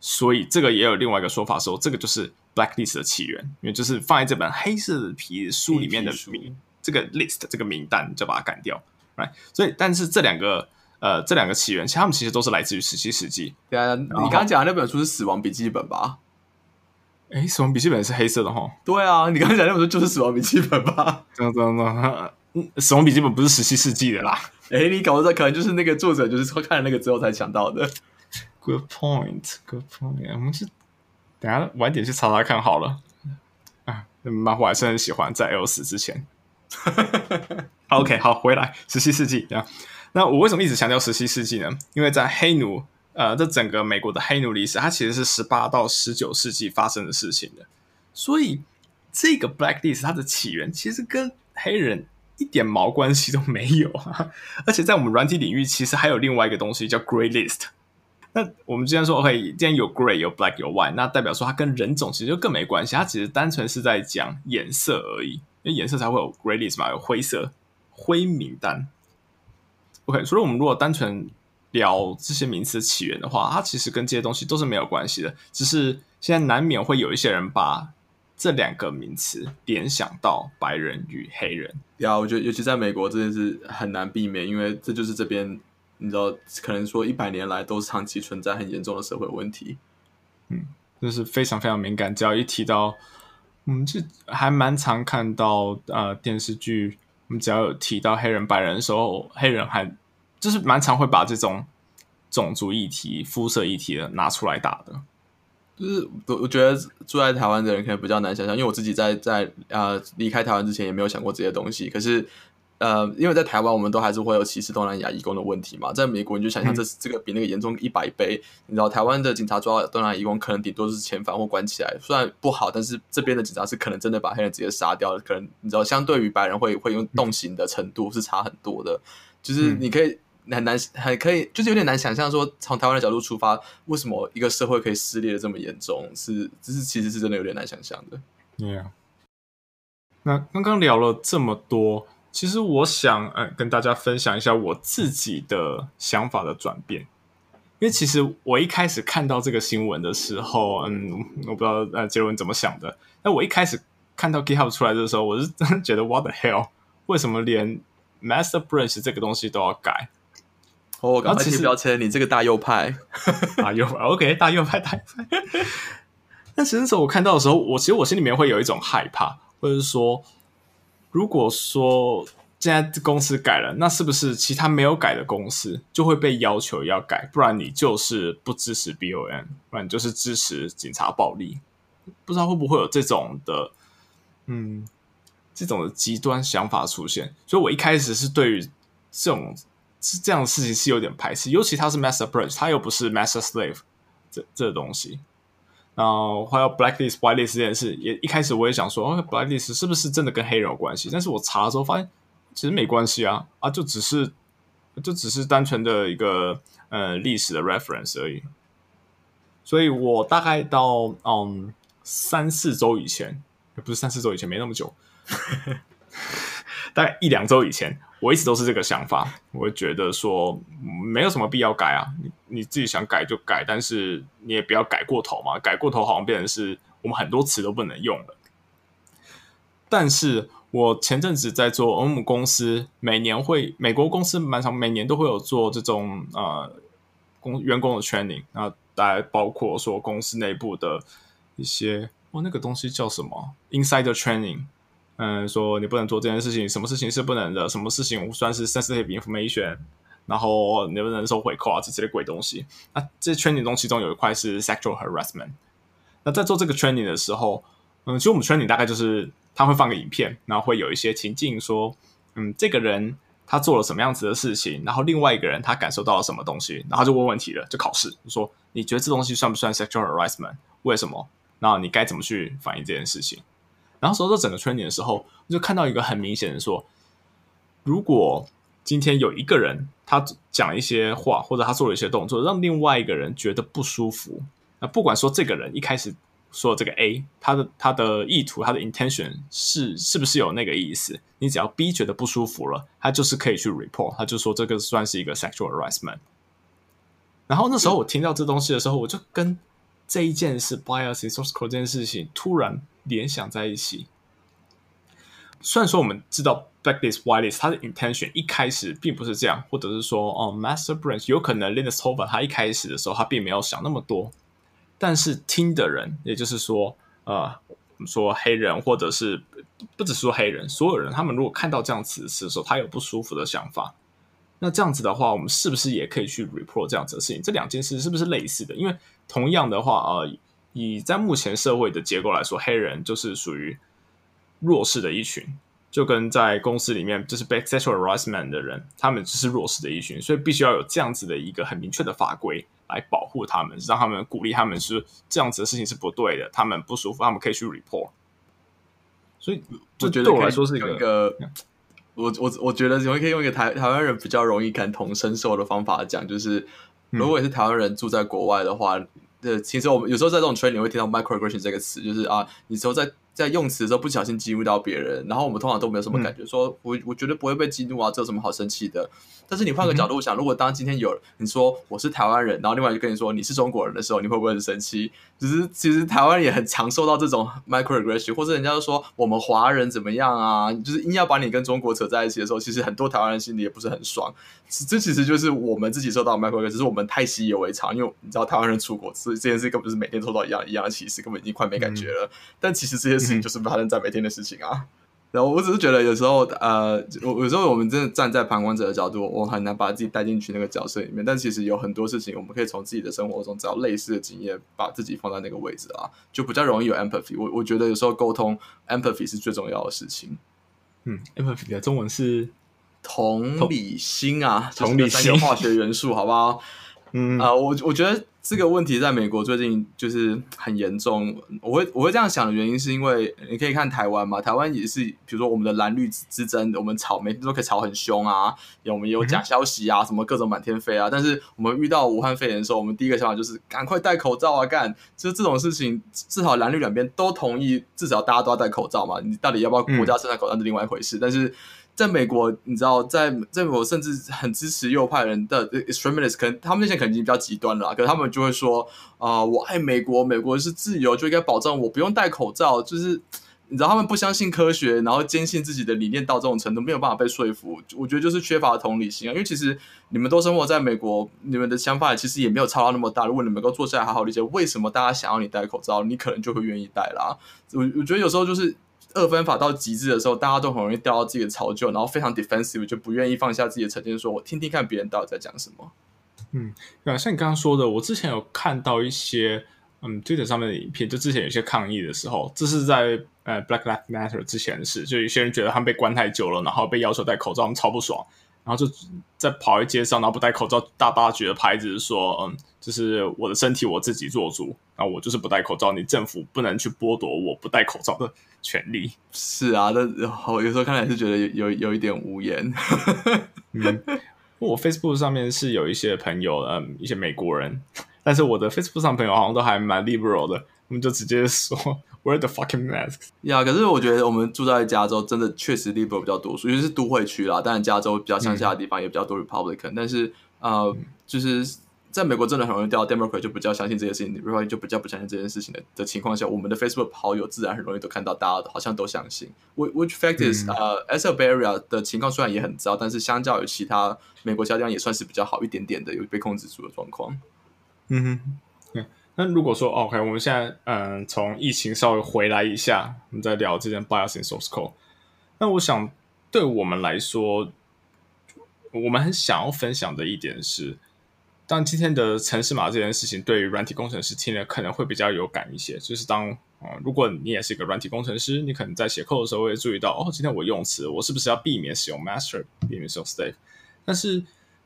[0.00, 8.82] 所以这个也有另外一个说法说，这个就是 blacklist 的起源，因为就是放在这本黑色的皮书里面的名这个 list 这个名单就把它干掉
[9.16, 9.30] ，right？
[9.52, 10.68] 所以，但是这两个
[11.00, 13.54] 呃这两个起源，其实他们其实都是来自于十七世纪。
[13.70, 16.18] 对啊，你刚刚讲的那本书是《死亡笔记本》吧？
[17.30, 18.70] 哎，死亡笔记本是黑色的哈？
[18.84, 21.24] 对啊，你刚刚讲那本书就是《死亡笔记本》吧？
[21.34, 22.34] 真的真的，
[22.78, 24.38] 死亡笔记本不是十七世纪的啦。
[24.70, 27.88] 哎，你搞的可能就是那个作者就是说看了那个之后才想到的。
[28.60, 30.32] Good point, good point。
[30.32, 30.66] 我们是
[31.38, 33.00] 等下晚点去查查看好了。
[33.84, 36.26] 啊，漫画还是很喜欢在 L 死之前。
[37.88, 39.66] OK，好，回来十七世纪啊。
[40.12, 41.70] 那我为什么一直强调十七世纪呢？
[41.92, 42.84] 因为在黑奴。
[43.16, 47.64] 呃，这整个美国的黑奴历史，它其实是十八到十九世纪发生的事情的，
[48.12, 48.62] 所以
[49.12, 54.30] 这个 blacklist 它的起源其实跟黑人一点毛关系都没有啊！
[54.66, 57.66] 而且在我们软体领域，其实还有另外一个东西叫 gray list。
[58.32, 67.52] 那我们之前说，OK，既然有 gray、有 black、有 white，那代表说它跟人种其实就更没关系，它其实单纯是在讲颜色而已，因为颜色才会有 gray list 嘛，有灰色、
[67.90, 68.88] 灰名单。
[70.06, 71.30] OK，所以我们如果单纯
[71.70, 77.93] 聊这些名词起源的话，它其实跟这些东西都是没有关系的，只是现在难免会有一些人把
[78.44, 81.74] 这两个名词联想到白人与黑人。
[81.96, 85.58] 呀，我觉得尤其在美国，这件事很难避免，因为这就是这边
[85.96, 86.30] 你知道，
[86.60, 89.78] 可能说一百年来都是长期存在很严重的社会问题。
[90.48, 90.66] 嗯，
[91.00, 92.94] 就是非常非常敏感，只要一提到，
[93.64, 99.90] 嗯，这还蛮常看到呃电视剧，我们只要有提到黑人白人的时候，黑人还。
[100.40, 101.64] 就是蛮常会把这种
[102.30, 105.00] 种族议题、肤色议题的拿出来打的。
[105.76, 111.90] 就是我我觉得住在台湾的人可能比较难想象，因为我自己在在呃离开台湾之前也没有想过这些东西。
[111.90, 112.24] 可是
[112.78, 115.92] 呃，因为在台湾我们都还是会有歧视东南亚移工的问题嘛。
[115.92, 118.40] 在美国你就想象这这个比那个严重一百倍。
[118.66, 125.20] 你知道台湾的警察抓东南亚移工，可能顶多是遣返或关起来，虽然不好，但是这边的警察是可能真的把黑人直接杀掉了。
[125.24, 129.00] 可能你知道，相对于白人会会用动刑的程度是差很多的。
[129.42, 130.18] 就是你可以。
[130.50, 136.08] 很难，很可以，就是有点难想象说，从台湾的角度出发，为什么一个社会可以撕裂的这么严重？
[136.14, 138.20] 是，这是其实是真的有点难想象的。
[138.58, 138.92] 对啊。
[140.22, 147.06] 那刚刚聊了这么多，其实我想，呃，跟大家分享一下我自己的想法的转变。
[147.80, 152.96] 因为其实我一开始看到这个新闻的时候，嗯，我不知道呃杰伦怎么想的。
[153.22, 153.82] 那我一开始
[154.16, 156.68] 看到 GitHub 出来的时候，我是真觉得 What the hell？
[157.06, 157.80] 为什么连
[158.22, 160.08] Master Branch 这个东西都要改？
[161.12, 162.94] 我刚刚贴标签，你这个大右派，
[163.58, 165.26] 大右派， OK，大右派，大右派。
[166.56, 170.22] 但其实那时候我看到的时候，我其实我心里面会有一种害怕，或者是说，
[171.10, 172.24] 如果说
[172.58, 177.28] 现在公司改了，那是不是其他没有改的公司就会被要求要改？
[177.32, 181.58] 不然你就是不支持 BOM，不然你就是支持警察暴力。
[182.24, 183.72] 不知道会不会有这种的，
[184.46, 184.86] 嗯，
[185.54, 187.34] 这种的极端想法出现？
[187.46, 188.62] 所以我一开始是对于
[189.10, 189.54] 这种。
[190.04, 193.78] 是这样的事情是有点排斥，尤其他是 master branch，他又不是 master slave
[194.30, 195.18] 这这东西。
[195.94, 201.08] 然后还有 blacklist、whitelist 这件事，也一开始我也想说，blacklist 是不是真的跟黑人有关系？
[201.10, 202.10] 但是我查的时候发现，
[202.52, 204.30] 其实没关系啊，啊，就只是
[205.02, 208.42] 就只是单纯的一个呃历史的 reference 而已。
[209.64, 213.42] 所以我大概到嗯三四周以前，
[213.76, 214.92] 也不是三四周以前，没那么久。
[216.92, 219.34] 大概一两周以前，我一直都是这个想法。
[219.52, 220.58] 我觉得说
[221.12, 225.58] 没有什么必要改啊，你你自己想改就改，但是你也不要改过头嘛。
[225.58, 228.36] 改过头好像变成是我们很多词都不能用了。
[229.90, 236.72] 但是我前阵子在做我们公司，每年会美国公司蛮常每年都会有做这种呃
[237.40, 241.02] 工员工的 training，那大概包括说公司内部的
[241.56, 244.64] 一些，哦，那个东西叫什么 insider training。
[245.16, 249.78] 嗯，说你不能做这件事情，什么事情是不能的，什么事情算是 sensitive information，
[250.26, 252.66] 然后你不能收回扣啊，这些鬼东西。
[252.92, 255.50] 那这 training 中其中有一块是 sexual harassment。
[256.24, 257.62] 那在做这个 training 的时候，
[258.06, 261.94] 嗯，其实我们 training 大概就是他会放个影片，然后会有一些情境说，
[262.34, 270.56] 嗯，这个人他做了什么样子的事情，然后另外一个人他感受到了什么东西，然后就问问题了，就考试，说你觉得这东西算不算 sexual harassment？
[270.82, 271.28] 为什么？
[271.60, 273.38] 那你该怎么去反映这件事情？
[274.04, 276.84] 然后，说到整个 training 的时候，我就看到一个很明显的说：
[277.84, 278.46] 如果
[278.84, 284.42] 今天有一个人他讲一些话，或者他做了一些动作，让另外一个人觉得不舒服，
[284.80, 286.14] 那不管说这个人一开始
[286.52, 291.18] 说这个 A，他的他的意图，他的 intention 是是不是有那个意思？
[291.38, 296.18] 你只要 B 觉得不舒服了，他就是可以去 report，他就说这个算是一个 sexual harassment。
[297.46, 299.58] 然后那时候我听到这东西的时候，我就跟
[300.06, 304.06] 这一件事 bias in source code 这件事情突然联想在一起。
[305.60, 314.30] 虽然说我们知道 blacklist whitelist 它的 intention 一开始并不是这样，或者是说哦 master branch 有可能 Linus Torvald 他一开始的时候他并没有想那么多，
[314.98, 317.54] 但是听的人，也就是说呃
[318.06, 319.42] 说黑人或者是
[319.96, 323.94] 不只是说黑人，所有人他们如果看到这样子的时候，他有不舒服的想法，
[324.58, 327.40] 那这样子的话，我们是不是也可以去 report 这样子的事情？
[327.40, 328.74] 这两件事是不是类似的？
[328.74, 328.94] 因为
[329.26, 330.36] 同样的话，呃，
[330.74, 333.78] 以在目前社会的结构来说，黑人就是属于。
[334.60, 335.44] 弱势的一群，
[335.90, 348.08] 就跟在公司里面就是 sexual harassment 的人，他们就是弱势的一群，所以必须要有这样子的一个很明确的法规来保护他们，让他们鼓励他们是这样子的事情是不对的，他们不舒服，他们可以去 report。
[349.38, 349.62] 所以，
[350.00, 351.36] 我觉得对我来说是一个，
[352.14, 356.66] 我我我觉得我们可以用一个台台湾人比较容易感同身受的方法讲，就是
[357.10, 358.98] 如果是台湾人住在国外的话，
[359.44, 363.12] 对，其实我们有时候在这种 trade 你会听到 microaggression 这个词，就是啊，你说在。
[363.34, 369.10] 在用词的时候不小心激怒到别人，然后我们通常都没有什么感觉，说我我绝对不会被激怒啊，这有什么好生气的？
[369.46, 375.12] 但是你换个角度想，如果当今天有你说我是台湾人，然后另外就跟你说你是中国人的时候，你会不会很生气？
[375.38, 380.72] 只是其实台湾也很常受到这种 microaggression，或者人家就说我们华人怎么样啊？
[380.72, 384.32] 就是硬要把你跟中国扯在一起的时候，其实很多台湾人心里也不是很爽。
[384.88, 392.30] 这其实就是我们自己受到 microaggression，只是我们太习以为常，因为你知道台湾人出国，所以这件事根本就是每天受到一样一样的歧视，根本已经快没感觉了。
[392.58, 394.86] 但其实这些事情就是发生在每天的事情啊。
[395.30, 401.24] 然后我只是觉得有时候，呃，我有时候我们真的站在旁观者的角度，我很难把自己带进去那个角色里面。
[401.24, 407.34] 但其实有很多事情，我们可以从自己的生活中找类似的经验，把自己放在那个位置啊，就比较容易有 empathy。
[407.36, 408.56] 我我觉得有时候沟通
[408.86, 410.38] empathy 是最重要的事情。
[411.02, 412.50] 嗯，empathy 的中文是
[413.02, 416.60] 同理心啊，同理心化学元素，好不好？
[417.10, 418.24] 嗯啊，我我觉得。
[418.44, 421.34] 这个问题在美国最近就是很严重。
[421.62, 431.08] 我会我会这样想的原因，是因为你可以看台湾嘛，台湾也是，比如说我们的蓝绿之争，我们吵每天都可以吵很凶啊，有我们有假消息啊，什么各种满天飞啊。
[431.10, 434.94] 但是我们遇到武汉肺炎的时候，我们第一个想法就是赶快戴口罩啊，干！
[435.16, 439.22] 就是这种事情，至少蓝绿两边都同意，至少大家都要戴口罩嘛。
[439.24, 441.54] 你到底要不要国家生产口罩是另外一回事，但是。
[441.96, 448.84] 在美国，你知道，在在美国甚至很支持右派人的 extremists，可能他们那些可能已经比较极端了，可是他们就会说
[449.18, 452.82] 啊，我爱美国，美国是自由，就应该保障我不用戴口罩。
[452.82, 453.20] 就是
[453.68, 457.80] 你知道，他们不相信科学，然后坚信自己的理念到这种程度，没有办法被说服。
[457.94, 459.32] 我觉得就是缺乏同理心啊。
[459.32, 459.78] 因为其实
[460.08, 463.26] 你们都生活在美国，你们的想法其实也没有差到那么大。
[463.26, 467.38] 如果你们能够坐下来好好理解为什么大家想要你戴口罩，你可能就会愿意戴啦。
[467.72, 468.74] 我我觉得有时候就是。
[469.14, 475.92] 二分法到极致的时候，大家都很容易掉到自己的巢臼，然后非常 defensive，就不愿意放下自己的成见，说我听听看别人到底在讲什么。
[476.52, 476.74] 嗯，
[477.04, 479.64] 对啊，像你刚刚说的，我之前有看到一些
[480.02, 488.24] 嗯 Twitter 上面的影片，就之前有些抗议的时候，这是在呃 Black Lives Matter 之前的事，就有些人觉得他们被关太久了，然后被要求戴口罩，他们超不爽。
[488.64, 488.90] 然后就
[489.36, 498.32] 在跑在街上，然后不戴口罩，大大举的牌子说：“嗯，就是我的身体我自己做主，然后我就是不戴口罩，你政府不能去剥夺我不戴口罩的
[498.64, 502.72] 权利。”是啊，那我有时候看来是觉得有有一点无言。
[503.72, 504.02] 嗯，
[504.58, 507.82] 我 Facebook 上面是有一些朋友，嗯，一些美国人，
[508.22, 511.76] 但是我的 Facebook 上朋友好像都还蛮 liberal 的，我们就直接说。
[512.24, 513.16] Where the fucking mask？
[513.42, 517.60] 呀，可是我觉得我们住在加州，真的确实 liberal 比较多数，尤其是都会区啦。
[517.60, 519.92] 当然，加州比较乡下的地方也比较多 Republican。
[519.94, 520.96] 但是，呃，
[521.26, 521.62] 就是
[522.14, 529.50] 在美国真的很容易掉 Democrat，就比较相信这件事情，Republican 就比较不相信这件事情的的情况下，我们的 Facebook 好友自然很容易都看到，大家好像都相信。
[529.74, 537.36] Which fact is，呃，as a barrier 的情况虽然也很糟，但是相较于其他美国家乡也算是比较好一点点的，有被控制住的状况。
[538.10, 538.38] 嗯
[538.94, 539.04] 哼。
[539.34, 544.92] 那如果说 OK，我们现在嗯，从疫情稍微回来一下，我们再聊这件 bias in source code。
[545.58, 546.08] 那我想，
[546.52, 547.72] 对我们来说，
[548.92, 550.96] 我们很想要分享的一点是，
[551.66, 555.98] 当今天的城市码这件事情，对于软体工程师听了可能会比较有感一些。
[555.98, 563.54] 就是当啊，如果你也是一个软体工程师，你可能在写 code 的时候会注意到，哦，今天我用词，我是不是要避免使用 master，避免使用 state？
[564.04, 564.44] 但是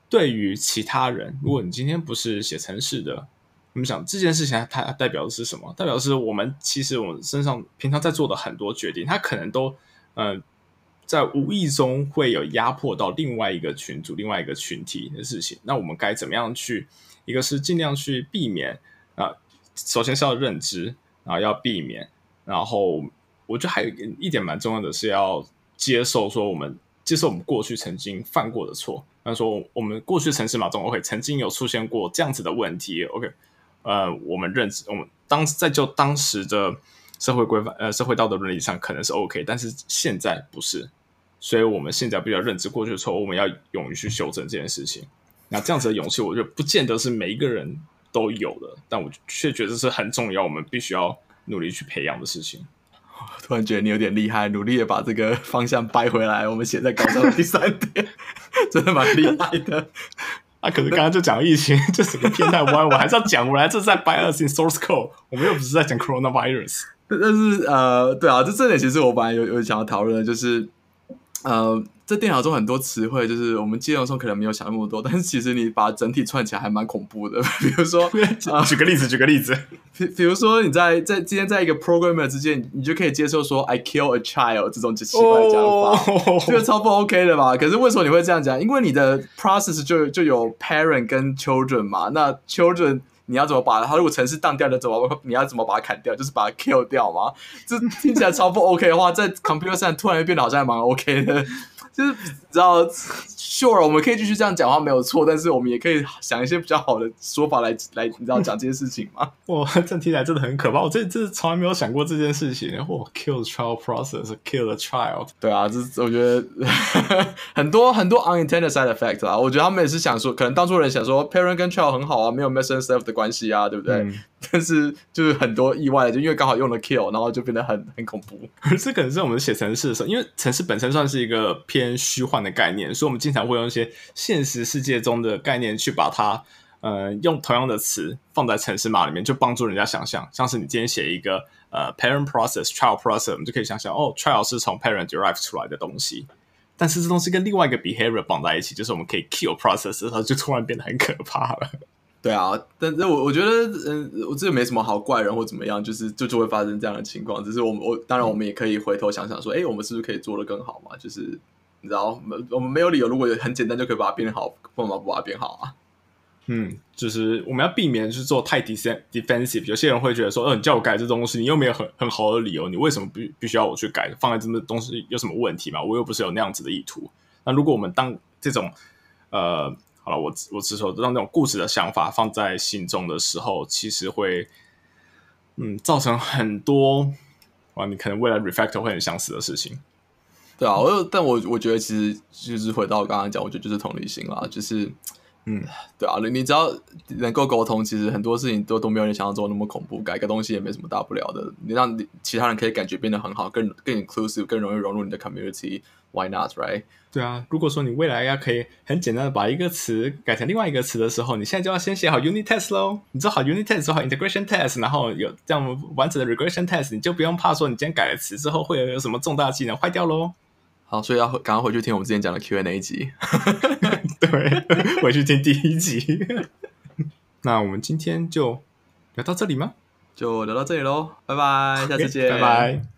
[0.08, 3.26] 对于其他人，如果你今天不是写程式的，
[3.72, 5.74] 我们想这件事情，它代表的是什么？
[5.76, 9.74] 代表的是我们其实我们身上平常在做的很多决定，它可能都
[10.14, 10.40] 呃
[11.08, 15.58] 在无意中会有压迫到另外一个群组、另外一个群体的事情。
[15.62, 16.86] 那我们该怎么样去？
[17.24, 18.78] 一个是尽量去避免
[19.14, 19.32] 啊，
[19.74, 20.94] 首先是要认知，
[21.24, 22.06] 然后要避免，
[22.44, 23.02] 然后
[23.46, 23.88] 我觉得还有
[24.20, 25.42] 一点蛮重要的是要
[25.78, 29.02] 接受，说我们接受我们过去曾经犯过的错。
[29.22, 33.30] 那说我们过去城市马中，OK，曾经有出现过这样子的问题，OK。
[33.82, 36.76] 呃，我们认知，我们当在就当时的
[37.18, 40.88] 社会规范，呃，社会道德伦理上可能是 OK，但是现在不是，
[41.40, 45.04] 所以我们现在比较认知过去的错误，我们要勇于去修正这件事情。
[45.48, 47.80] 那这样子的勇气，我觉得不见得是每一个人
[48.12, 51.16] 都有的，但我却觉得是很重要，我们必须要
[51.46, 52.66] 努力去培养的事情。
[53.42, 56.46] 突然觉得你有点厉害，努力的把这个方向掰回来。
[56.48, 58.06] 我们写在稿上的第三点，
[58.70, 59.88] 真的蛮厉害的。
[60.60, 63.48] 啊，可是刚刚就讲疫情，就整个偏太歪，我还是要讲。
[63.48, 66.82] 我来这是在 bias in source code，我们又不是在讲 coronavirus。
[67.08, 70.68] 但是呃，对啊，这这点其实我本来有有想要讨论的，就是
[71.44, 71.82] 呃。
[72.08, 77.38] 在电脑中很多词汇，就是我们记忆中可能没有想那么多，但是其实你把整体串起来还蛮恐怖的。
[77.60, 78.10] 比如说，
[78.66, 79.54] 举个例子，举个例子，
[79.94, 87.54] 比比如说你在在今天在一个 programmer 之间，你就可以接受说 I kill a child 这种奇怪的讲法，这个超不 OK 的吧？
[87.58, 88.58] 可是为什么你会这样讲？
[88.58, 93.96] 因为你的 process 就就有 parent 跟 children 嘛，那 children 你要怎么把它？
[93.96, 96.14] 如果城市荡掉了，怎么你要怎么把它砍掉？
[96.16, 97.32] 就是把它 kill 掉吗？
[97.66, 101.44] 这听起来超不 OK 的话，在 computer 上突然变得好像还蛮 OK 的。
[101.98, 102.14] 就是
[102.52, 109.28] 知道，sure，我们可以继续这样讲话没有错，但是我们也可以想一些比较好的说法来来，你知道讲这件事情吗？
[109.46, 110.80] 哇，这听起来真的很可怕！
[110.80, 112.78] 我这这从来没有想过这件事情。
[112.86, 115.30] 哇，kill child process，kill the child。
[115.40, 116.44] 对啊，这我觉得
[117.56, 119.36] 很多很多 unintended side effect 啊。
[119.36, 124.08] 我觉得他们也是想说，可能当初人想说 parent 跟 child 很好啊，没有 messenger 的关系啊，对不对？
[124.50, 128.48] 但是就是很多意外，就因为刚好用了 kill，然后就变得很很恐怖。
[128.78, 136.42] 这可能是我们写城市的时候，因为城市本身算是一个偏虚幻的概念，所以我们经常会用一些现实世界中的概念去把它，
[136.80, 140.28] 呃，用同样的词放在城市码里面，就帮助人家想象。
[140.32, 146.26] 像是你今天写一个呃 parent process child process，我们就可以想象哦，child 是从 parent derive 出来的东西，
[146.76, 151.70] 但是这东西跟另外一个 behavior 绑在一起，就是我们可以 kill process 的时候，就突然变得很可怕了。
[152.20, 153.48] 对啊，但是我我觉得，
[153.86, 157.44] 嗯，我这个没什么好怪人或怎么样，就是就就会发生这样的情况。
[157.44, 160.96] 只是我们我当然我们也可以回头想想说，哎，我们是不是可以做的更好嘛？
[160.96, 161.38] 就是
[161.80, 165.74] 你知道，我们没有理由，如果有很简单就可以把它变好，为什么不把它变好啊？
[166.46, 169.64] 嗯，就是我们要避免去做太 defensive。
[169.66, 174.12] 有些人会觉得说，呃，你叫我改这东西，你又没有很很好的理由，你为什么必必须要我去改？
[174.18, 175.80] 放在这么东西有什么问题吗？
[175.80, 177.08] 我又不是有那样子的意图。
[177.44, 178.68] 那如果我们当这种
[179.30, 179.72] 呃。
[180.08, 184.48] 好了，我我只说让那种固执的想法放在心中的时候，其实会
[185.56, 187.12] 嗯造成很多
[187.74, 189.78] 啊，你可能未来 refactor 会很相似的事情。
[190.58, 194.90] 对啊，我但我我觉得其实就是回到我刚刚讲，我觉得就是同理心啦，就是
[195.50, 195.64] 嗯，
[195.98, 196.70] 对啊，你你只要
[197.08, 201.50] 能够沟通，其实很多事情都都没有你想象中那么恐怖，改个东西也没什么大不了的。
[201.64, 205.80] 你让你其他人可以感觉变得很好，更更 inclusive，更容易融入你的 community。
[206.10, 206.82] Why not, right？
[207.10, 213.00] 对啊，如果说你未来要可以很简单的把一个词改成另外一个词的时候，你现在就要先写好 unit test 喽。
[213.12, 220.32] 你做好 unit test，做好 integration test，然后有这样完整的 regression test，你就不用怕说你今天改了词之后会有什么重大技能坏掉喽。
[220.86, 223.10] 好，所以要赶快回去听我们之前讲的 Q&A 一集。
[224.20, 226.26] 对，回去听第一集。
[227.42, 228.62] 那我们今天就
[229.14, 229.74] 聊到这里吗？
[230.16, 232.97] 就聊到这里喽，拜拜，下次见，拜拜。